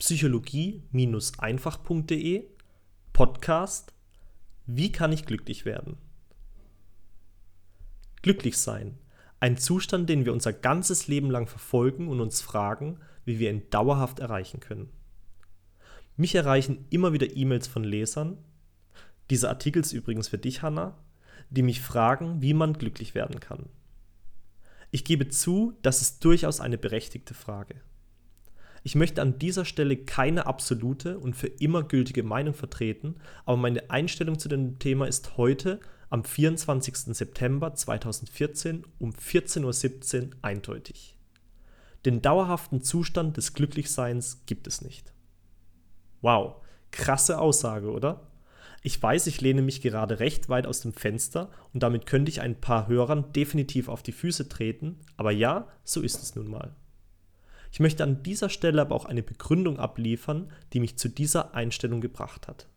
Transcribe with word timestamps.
psychologie-einfach.de 0.00 2.44
Podcast 3.12 3.92
Wie 4.64 4.90
kann 4.92 5.12
ich 5.12 5.26
glücklich 5.26 5.66
werden? 5.66 5.98
Glücklich 8.22 8.56
sein. 8.56 8.96
Ein 9.40 9.58
Zustand, 9.58 10.08
den 10.08 10.24
wir 10.24 10.32
unser 10.32 10.54
ganzes 10.54 11.06
Leben 11.06 11.30
lang 11.30 11.46
verfolgen 11.46 12.08
und 12.08 12.22
uns 12.22 12.40
fragen, 12.40 12.98
wie 13.26 13.38
wir 13.38 13.50
ihn 13.50 13.68
dauerhaft 13.68 14.20
erreichen 14.20 14.60
können. 14.60 14.88
Mich 16.16 16.34
erreichen 16.34 16.86
immer 16.88 17.12
wieder 17.12 17.36
E-Mails 17.36 17.68
von 17.68 17.84
Lesern. 17.84 18.38
Dieser 19.28 19.50
Artikel 19.50 19.82
ist 19.82 19.92
übrigens 19.92 20.28
für 20.28 20.38
dich, 20.38 20.62
Hanna, 20.62 20.96
die 21.50 21.60
mich 21.60 21.82
fragen, 21.82 22.40
wie 22.40 22.54
man 22.54 22.72
glücklich 22.72 23.14
werden 23.14 23.38
kann. 23.38 23.68
Ich 24.90 25.04
gebe 25.04 25.28
zu, 25.28 25.74
das 25.82 26.00
ist 26.00 26.24
durchaus 26.24 26.60
eine 26.60 26.78
berechtigte 26.78 27.34
Frage. 27.34 27.82
Ich 28.82 28.94
möchte 28.94 29.20
an 29.20 29.38
dieser 29.38 29.64
Stelle 29.64 29.96
keine 29.96 30.46
absolute 30.46 31.18
und 31.18 31.36
für 31.36 31.48
immer 31.48 31.82
gültige 31.82 32.22
Meinung 32.22 32.54
vertreten, 32.54 33.16
aber 33.44 33.58
meine 33.58 33.90
Einstellung 33.90 34.38
zu 34.38 34.48
dem 34.48 34.78
Thema 34.78 35.06
ist 35.06 35.36
heute, 35.36 35.80
am 36.08 36.24
24. 36.24 37.14
September 37.16 37.74
2014 37.74 38.84
um 38.98 39.10
14.17 39.12 40.22
Uhr 40.22 40.30
eindeutig. 40.42 41.16
Den 42.04 42.20
dauerhaften 42.20 42.82
Zustand 42.82 43.36
des 43.36 43.54
Glücklichseins 43.54 44.42
gibt 44.46 44.66
es 44.66 44.82
nicht. 44.82 45.12
Wow, 46.20 46.56
krasse 46.90 47.38
Aussage, 47.38 47.90
oder? 47.90 48.26
Ich 48.82 49.00
weiß, 49.00 49.26
ich 49.26 49.42
lehne 49.42 49.62
mich 49.62 49.82
gerade 49.82 50.20
recht 50.20 50.48
weit 50.48 50.66
aus 50.66 50.80
dem 50.80 50.94
Fenster 50.94 51.50
und 51.74 51.82
damit 51.82 52.06
könnte 52.06 52.30
ich 52.30 52.40
ein 52.40 52.60
paar 52.60 52.88
Hörern 52.88 53.32
definitiv 53.32 53.88
auf 53.88 54.02
die 54.02 54.12
Füße 54.12 54.48
treten, 54.48 54.98
aber 55.16 55.30
ja, 55.30 55.68
so 55.84 56.00
ist 56.00 56.22
es 56.22 56.34
nun 56.34 56.48
mal. 56.48 56.74
Ich 57.72 57.80
möchte 57.80 58.02
an 58.02 58.22
dieser 58.22 58.48
Stelle 58.48 58.80
aber 58.80 58.94
auch 58.94 59.04
eine 59.04 59.22
Begründung 59.22 59.78
abliefern, 59.78 60.50
die 60.72 60.80
mich 60.80 60.98
zu 60.98 61.08
dieser 61.08 61.54
Einstellung 61.54 62.00
gebracht 62.00 62.48
hat. 62.48 62.68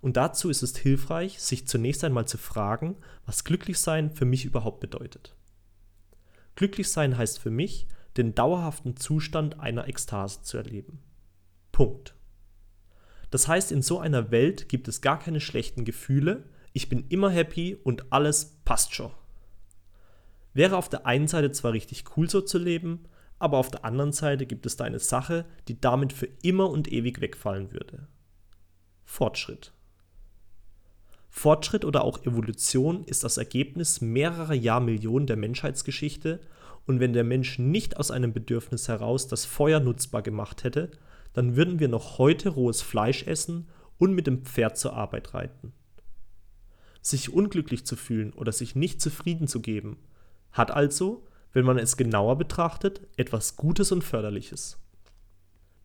Und 0.00 0.16
dazu 0.16 0.50
ist 0.50 0.62
es 0.62 0.76
hilfreich, 0.76 1.40
sich 1.40 1.66
zunächst 1.68 2.04
einmal 2.04 2.26
zu 2.26 2.36
fragen, 2.36 2.96
was 3.24 3.44
Glücklichsein 3.44 4.10
für 4.10 4.24
mich 4.24 4.44
überhaupt 4.44 4.80
bedeutet. 4.80 5.34
Glücklichsein 6.56 7.16
heißt 7.16 7.38
für 7.38 7.50
mich, 7.50 7.86
den 8.16 8.34
dauerhaften 8.34 8.96
Zustand 8.96 9.60
einer 9.60 9.88
Ekstase 9.88 10.42
zu 10.42 10.58
erleben. 10.58 10.98
Punkt. 11.70 12.14
Das 13.30 13.48
heißt, 13.48 13.72
in 13.72 13.80
so 13.80 13.98
einer 13.98 14.30
Welt 14.30 14.68
gibt 14.68 14.88
es 14.88 15.00
gar 15.00 15.18
keine 15.18 15.40
schlechten 15.40 15.84
Gefühle, 15.84 16.44
ich 16.74 16.88
bin 16.88 17.06
immer 17.08 17.30
happy 17.30 17.76
und 17.82 18.12
alles 18.12 18.58
passt 18.64 18.94
schon. 18.94 19.12
Wäre 20.54 20.76
auf 20.76 20.88
der 20.88 21.06
einen 21.06 21.28
Seite 21.28 21.50
zwar 21.52 21.72
richtig 21.72 22.16
cool 22.16 22.28
so 22.28 22.40
zu 22.40 22.58
leben, 22.58 23.04
aber 23.42 23.58
auf 23.58 23.72
der 23.72 23.84
anderen 23.84 24.12
Seite 24.12 24.46
gibt 24.46 24.66
es 24.66 24.76
da 24.76 24.84
eine 24.84 25.00
Sache, 25.00 25.44
die 25.66 25.80
damit 25.80 26.12
für 26.12 26.28
immer 26.42 26.70
und 26.70 26.92
ewig 26.92 27.20
wegfallen 27.20 27.72
würde. 27.72 28.06
Fortschritt. 29.04 29.72
Fortschritt 31.28 31.84
oder 31.84 32.04
auch 32.04 32.24
Evolution 32.24 33.02
ist 33.04 33.24
das 33.24 33.38
Ergebnis 33.38 34.00
mehrerer 34.00 34.54
Jahrmillionen 34.54 35.26
der 35.26 35.36
Menschheitsgeschichte 35.36 36.40
und 36.86 37.00
wenn 37.00 37.14
der 37.14 37.24
Mensch 37.24 37.58
nicht 37.58 37.96
aus 37.96 38.12
einem 38.12 38.32
Bedürfnis 38.32 38.86
heraus 38.86 39.26
das 39.26 39.44
Feuer 39.44 39.80
nutzbar 39.80 40.22
gemacht 40.22 40.62
hätte, 40.62 40.92
dann 41.32 41.56
würden 41.56 41.80
wir 41.80 41.88
noch 41.88 42.18
heute 42.18 42.50
rohes 42.50 42.80
Fleisch 42.80 43.26
essen 43.26 43.68
und 43.98 44.14
mit 44.14 44.28
dem 44.28 44.44
Pferd 44.44 44.78
zur 44.78 44.92
Arbeit 44.92 45.34
reiten. 45.34 45.72
Sich 47.00 47.32
unglücklich 47.32 47.86
zu 47.86 47.96
fühlen 47.96 48.32
oder 48.32 48.52
sich 48.52 48.76
nicht 48.76 49.00
zufrieden 49.00 49.48
zu 49.48 49.60
geben, 49.60 49.96
hat 50.52 50.70
also 50.70 51.24
wenn 51.52 51.64
man 51.64 51.78
es 51.78 51.96
genauer 51.96 52.36
betrachtet, 52.36 53.02
etwas 53.16 53.56
Gutes 53.56 53.92
und 53.92 54.02
Förderliches. 54.02 54.78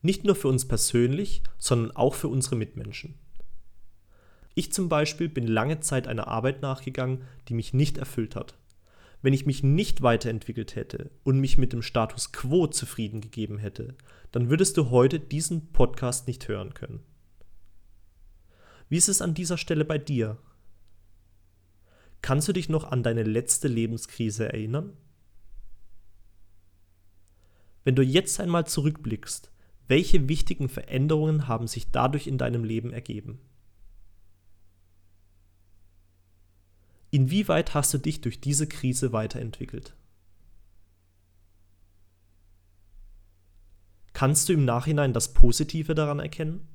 Nicht 0.02 0.24
nur 0.24 0.36
für 0.36 0.48
uns 0.48 0.68
persönlich, 0.68 1.44
sondern 1.58 1.96
auch 1.96 2.16
für 2.16 2.28
unsere 2.28 2.56
Mitmenschen. 2.56 3.16
Ich 4.54 4.72
zum 4.72 4.90
Beispiel 4.90 5.30
bin 5.30 5.46
lange 5.46 5.82
Zeit 5.82 6.08
einer 6.08 6.28
Arbeit 6.28 6.62
nachgegangen, 6.62 7.24
die 7.48 7.54
mich 7.54 7.74
nicht 7.74 7.98
erfüllt 7.98 8.36
hat. 8.36 8.58
Wenn 9.22 9.34
ich 9.34 9.46
mich 9.46 9.64
nicht 9.64 10.02
weiterentwickelt 10.02 10.76
hätte 10.76 11.12
und 11.24 11.40
mich 11.40 11.58
mit 11.58 11.74
dem 11.74 11.82
Status 11.82 12.32
quo 12.32 12.68
zufrieden 12.68 13.22
gegeben 13.22 13.58
hätte, 13.58 13.96
dann 14.32 14.50
würdest 14.50 14.78
du 14.78 14.90
heute 14.90 15.20
diesen 15.20 15.72
Podcast 15.74 16.28
nicht 16.28 16.48
hören 16.48 16.74
können. 16.74 17.04
Wie 18.90 18.98
ist 18.98 19.10
es 19.10 19.22
an 19.22 19.34
dieser 19.34 19.58
Stelle 19.58 19.86
bei 19.86 19.98
dir? 19.98 20.38
Kannst 22.22 22.48
du 22.48 22.54
dich 22.54 22.70
noch 22.70 22.86
an 22.92 23.04
deine 23.04 23.24
letzte 23.24 23.68
Lebenskrise 23.68 24.52
erinnern? 24.52 24.94
Wenn 27.88 27.96
du 27.96 28.04
jetzt 28.04 28.42
einmal 28.42 28.68
zurückblickst, 28.68 29.50
welche 29.88 30.28
wichtigen 30.28 30.68
Veränderungen 30.68 31.48
haben 31.48 31.68
sich 31.68 31.90
dadurch 31.90 32.28
in 32.28 32.38
deinem 32.38 32.66
Leben 32.66 32.92
ergeben? 32.92 33.40
Inwieweit 37.12 37.76
hast 37.76 37.94
du 37.94 37.98
dich 37.98 38.20
durch 38.20 38.42
diese 38.42 38.68
Krise 38.68 39.14
weiterentwickelt? 39.14 39.96
Kannst 44.12 44.50
du 44.50 44.54
im 44.54 44.66
Nachhinein 44.66 45.14
das 45.14 45.34
Positive 45.34 45.96
daran 45.96 46.20
erkennen? 46.20 46.68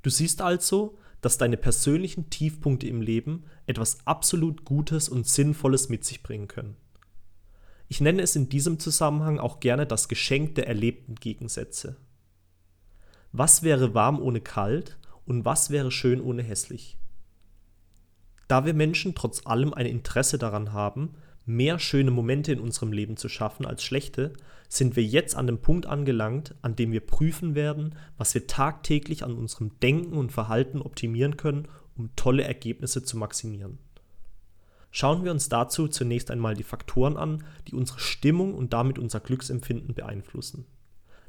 Du 0.00 0.08
siehst 0.08 0.40
also, 0.40 0.96
dass 1.20 1.38
deine 1.38 1.56
persönlichen 1.56 2.30
Tiefpunkte 2.30 2.86
im 2.86 3.02
Leben 3.02 3.44
etwas 3.66 3.98
absolut 4.06 4.64
Gutes 4.64 5.08
und 5.08 5.26
Sinnvolles 5.26 5.88
mit 5.88 6.04
sich 6.04 6.22
bringen 6.22 6.48
können. 6.48 6.76
Ich 7.88 8.00
nenne 8.00 8.22
es 8.22 8.36
in 8.36 8.48
diesem 8.48 8.78
Zusammenhang 8.78 9.38
auch 9.38 9.60
gerne 9.60 9.86
das 9.86 10.08
Geschenk 10.08 10.54
der 10.54 10.68
erlebten 10.68 11.16
Gegensätze. 11.16 11.96
Was 13.32 13.62
wäre 13.62 13.94
warm 13.94 14.20
ohne 14.20 14.40
kalt 14.40 14.96
und 15.26 15.44
was 15.44 15.70
wäre 15.70 15.90
schön 15.90 16.20
ohne 16.20 16.42
hässlich? 16.42 16.96
Da 18.48 18.64
wir 18.64 18.74
Menschen 18.74 19.14
trotz 19.14 19.46
allem 19.46 19.74
ein 19.74 19.86
Interesse 19.86 20.38
daran 20.38 20.72
haben, 20.72 21.14
mehr 21.56 21.78
schöne 21.78 22.10
Momente 22.10 22.52
in 22.52 22.60
unserem 22.60 22.92
Leben 22.92 23.16
zu 23.16 23.28
schaffen 23.28 23.66
als 23.66 23.82
schlechte, 23.82 24.32
sind 24.68 24.96
wir 24.96 25.04
jetzt 25.04 25.34
an 25.34 25.46
dem 25.46 25.60
Punkt 25.60 25.86
angelangt, 25.86 26.54
an 26.62 26.76
dem 26.76 26.92
wir 26.92 27.00
prüfen 27.00 27.54
werden, 27.54 27.96
was 28.16 28.34
wir 28.34 28.46
tagtäglich 28.46 29.24
an 29.24 29.34
unserem 29.34 29.78
Denken 29.80 30.14
und 30.14 30.32
Verhalten 30.32 30.80
optimieren 30.80 31.36
können, 31.36 31.68
um 31.96 32.14
tolle 32.16 32.44
Ergebnisse 32.44 33.02
zu 33.02 33.16
maximieren. 33.16 33.78
Schauen 34.92 35.24
wir 35.24 35.30
uns 35.30 35.48
dazu 35.48 35.88
zunächst 35.88 36.30
einmal 36.30 36.54
die 36.54 36.64
Faktoren 36.64 37.16
an, 37.16 37.44
die 37.68 37.74
unsere 37.74 38.00
Stimmung 38.00 38.54
und 38.54 38.72
damit 38.72 38.98
unser 38.98 39.20
Glücksempfinden 39.20 39.94
beeinflussen. 39.94 40.66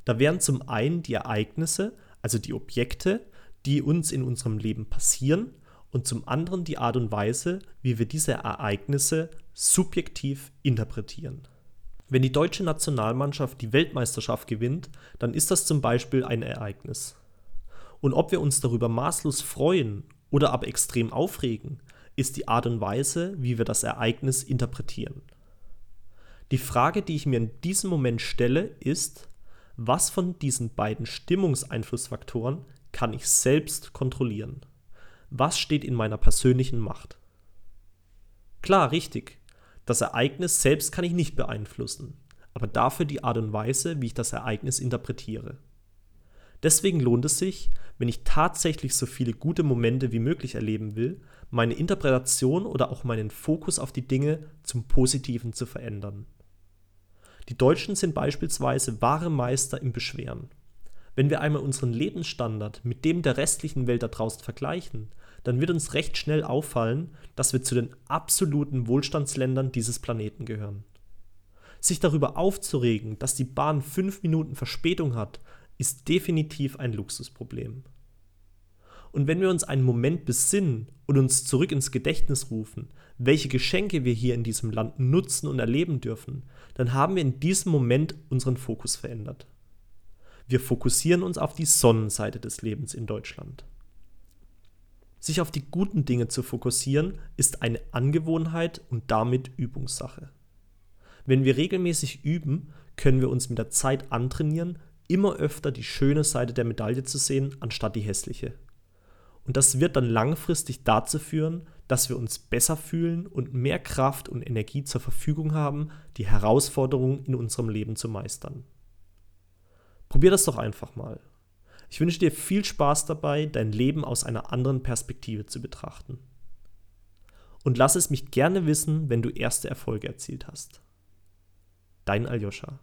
Da 0.05 0.17
wären 0.17 0.39
zum 0.39 0.67
einen 0.67 1.03
die 1.03 1.13
Ereignisse, 1.13 1.95
also 2.21 2.39
die 2.39 2.53
Objekte, 2.53 3.27
die 3.65 3.81
uns 3.81 4.11
in 4.11 4.23
unserem 4.23 4.57
Leben 4.57 4.87
passieren, 4.87 5.53
und 5.91 6.07
zum 6.07 6.27
anderen 6.27 6.63
die 6.63 6.77
Art 6.77 6.97
und 6.97 7.11
Weise, 7.11 7.59
wie 7.81 7.99
wir 7.99 8.05
diese 8.05 8.33
Ereignisse 8.33 9.29
subjektiv 9.53 10.51
interpretieren. 10.63 11.41
Wenn 12.09 12.21
die 12.21 12.31
deutsche 12.31 12.63
Nationalmannschaft 12.63 13.61
die 13.61 13.71
Weltmeisterschaft 13.71 14.47
gewinnt, 14.47 14.89
dann 15.19 15.33
ist 15.33 15.51
das 15.51 15.65
zum 15.65 15.81
Beispiel 15.81 16.25
ein 16.25 16.41
Ereignis. 16.43 17.15
Und 18.01 18.13
ob 18.13 18.31
wir 18.31 18.41
uns 18.41 18.59
darüber 18.59 18.89
maßlos 18.89 19.41
freuen 19.41 20.03
oder 20.29 20.51
aber 20.51 20.67
extrem 20.67 21.13
aufregen, 21.13 21.79
ist 22.15 22.35
die 22.35 22.47
Art 22.47 22.65
und 22.65 22.81
Weise, 22.81 23.35
wie 23.37 23.57
wir 23.57 23.65
das 23.65 23.83
Ereignis 23.83 24.43
interpretieren. 24.43 25.21
Die 26.51 26.57
Frage, 26.57 27.01
die 27.01 27.15
ich 27.15 27.25
mir 27.25 27.37
in 27.37 27.61
diesem 27.61 27.89
Moment 27.89 28.21
stelle, 28.21 28.75
ist, 28.81 29.29
was 29.77 30.09
von 30.09 30.37
diesen 30.39 30.73
beiden 30.73 31.05
Stimmungseinflussfaktoren 31.05 32.65
kann 32.91 33.13
ich 33.13 33.27
selbst 33.27 33.93
kontrollieren? 33.93 34.61
Was 35.33 35.57
steht 35.57 35.85
in 35.85 35.93
meiner 35.93 36.17
persönlichen 36.17 36.77
Macht? 36.77 37.17
Klar, 38.61 38.91
richtig. 38.91 39.39
Das 39.85 40.01
Ereignis 40.01 40.61
selbst 40.61 40.91
kann 40.91 41.05
ich 41.05 41.13
nicht 41.13 41.37
beeinflussen, 41.37 42.17
aber 42.53 42.67
dafür 42.67 43.05
die 43.05 43.23
Art 43.23 43.37
und 43.37 43.53
Weise, 43.53 44.01
wie 44.01 44.07
ich 44.07 44.13
das 44.13 44.33
Ereignis 44.33 44.79
interpretiere. 44.79 45.57
Deswegen 46.63 46.99
lohnt 46.99 47.23
es 47.23 47.37
sich, 47.37 47.69
wenn 47.97 48.09
ich 48.09 48.25
tatsächlich 48.25 48.93
so 48.93 49.05
viele 49.05 49.31
gute 49.31 49.63
Momente 49.63 50.11
wie 50.11 50.19
möglich 50.19 50.55
erleben 50.55 50.97
will, 50.97 51.21
meine 51.49 51.75
Interpretation 51.75 52.65
oder 52.65 52.91
auch 52.91 53.05
meinen 53.05 53.31
Fokus 53.31 53.79
auf 53.79 53.93
die 53.93 54.07
Dinge 54.07 54.39
zum 54.63 54.83
Positiven 54.83 55.53
zu 55.53 55.65
verändern. 55.65 56.25
Die 57.47 57.57
Deutschen 57.57 57.95
sind 57.95 58.13
beispielsweise 58.13 59.01
wahre 59.01 59.29
Meister 59.29 59.81
im 59.81 59.93
Beschweren. 59.93 60.49
Wenn 61.15 61.29
wir 61.29 61.39
einmal 61.39 61.61
unseren 61.61 61.93
Lebensstandard 61.93 62.83
mit 62.83 63.05
dem 63.05 63.21
der 63.21 63.37
restlichen 63.37 63.87
Welt 63.87 64.03
da 64.03 64.07
draußen 64.09 64.43
vergleichen, 64.43 65.09
dann 65.43 65.59
wird 65.59 65.71
uns 65.71 65.93
recht 65.93 66.17
schnell 66.17 66.43
auffallen, 66.43 67.09
dass 67.35 67.53
wir 67.53 67.63
zu 67.63 67.75
den 67.75 67.89
absoluten 68.07 68.87
Wohlstandsländern 68.87 69.71
dieses 69.71 69.99
Planeten 69.99 70.45
gehören. 70.45 70.83
Sich 71.79 71.99
darüber 71.99 72.37
aufzuregen, 72.37 73.17
dass 73.17 73.35
die 73.35 73.43
Bahn 73.43 73.81
fünf 73.81 74.21
Minuten 74.21 74.55
Verspätung 74.55 75.15
hat, 75.15 75.39
ist 75.77 76.07
definitiv 76.07 76.77
ein 76.77 76.93
Luxusproblem. 76.93 77.83
Und 79.11 79.27
wenn 79.27 79.41
wir 79.41 79.49
uns 79.49 79.63
einen 79.63 79.83
Moment 79.83 80.25
besinnen 80.25 80.87
und 81.05 81.17
uns 81.17 81.43
zurück 81.43 81.71
ins 81.71 81.91
Gedächtnis 81.91 82.51
rufen, 82.51 82.89
welche 83.17 83.49
Geschenke 83.49 84.05
wir 84.05 84.13
hier 84.13 84.35
in 84.35 84.43
diesem 84.43 84.71
Land 84.71 84.99
nutzen 84.99 85.47
und 85.47 85.59
erleben 85.59 86.01
dürfen, 86.01 86.43
dann 86.75 86.93
haben 86.93 87.15
wir 87.15 87.21
in 87.21 87.39
diesem 87.39 87.71
Moment 87.71 88.15
unseren 88.29 88.57
Fokus 88.57 88.95
verändert. 88.95 89.47
Wir 90.47 90.59
fokussieren 90.59 91.23
uns 91.23 91.37
auf 91.37 91.53
die 91.53 91.65
Sonnenseite 91.65 92.39
des 92.39 92.61
Lebens 92.61 92.93
in 92.93 93.05
Deutschland. 93.05 93.65
Sich 95.21 95.39
auf 95.39 95.51
die 95.51 95.69
guten 95.69 96.03
Dinge 96.03 96.29
zu 96.29 96.41
fokussieren, 96.41 97.19
ist 97.37 97.61
eine 97.61 97.79
Angewohnheit 97.91 98.81
und 98.89 99.11
damit 99.11 99.51
Übungssache. 99.55 100.31
Wenn 101.27 101.43
wir 101.43 101.57
regelmäßig 101.57 102.25
üben, 102.25 102.73
können 102.95 103.21
wir 103.21 103.29
uns 103.29 103.47
mit 103.47 103.59
der 103.59 103.69
Zeit 103.69 104.11
antrainieren, 104.11 104.79
immer 105.07 105.35
öfter 105.35 105.71
die 105.71 105.83
schöne 105.83 106.23
Seite 106.23 106.53
der 106.53 106.65
Medaille 106.65 107.03
zu 107.03 107.19
sehen, 107.19 107.55
anstatt 107.59 107.95
die 107.95 108.01
hässliche. 108.01 108.55
Und 109.45 109.57
das 109.57 109.79
wird 109.79 109.95
dann 109.95 110.05
langfristig 110.05 110.83
dazu 110.85 111.19
führen, 111.19 111.67
dass 111.87 112.09
wir 112.09 112.17
uns 112.17 112.39
besser 112.39 112.75
fühlen 112.75 113.27
und 113.27 113.53
mehr 113.53 113.77
Kraft 113.77 114.27
und 114.27 114.41
Energie 114.41 114.83
zur 114.83 115.01
Verfügung 115.01 115.53
haben, 115.53 115.91
die 116.17 116.25
Herausforderungen 116.25 117.25
in 117.25 117.35
unserem 117.35 117.69
Leben 117.69 117.95
zu 117.95 118.09
meistern. 118.09 118.63
Probier 120.09 120.31
das 120.31 120.45
doch 120.45 120.57
einfach 120.57 120.95
mal. 120.95 121.19
Ich 121.91 121.99
wünsche 121.99 122.19
dir 122.19 122.31
viel 122.31 122.63
Spaß 122.63 123.05
dabei, 123.05 123.47
dein 123.47 123.73
Leben 123.73 124.05
aus 124.05 124.23
einer 124.23 124.53
anderen 124.53 124.81
Perspektive 124.81 125.45
zu 125.45 125.61
betrachten. 125.61 126.19
Und 127.65 127.77
lass 127.77 127.97
es 127.97 128.09
mich 128.09 128.31
gerne 128.31 128.65
wissen, 128.65 129.09
wenn 129.09 129.21
du 129.21 129.29
erste 129.29 129.69
Erfolge 129.69 130.07
erzielt 130.07 130.47
hast. 130.47 130.81
Dein 132.05 132.27
Aljoscha. 132.27 132.79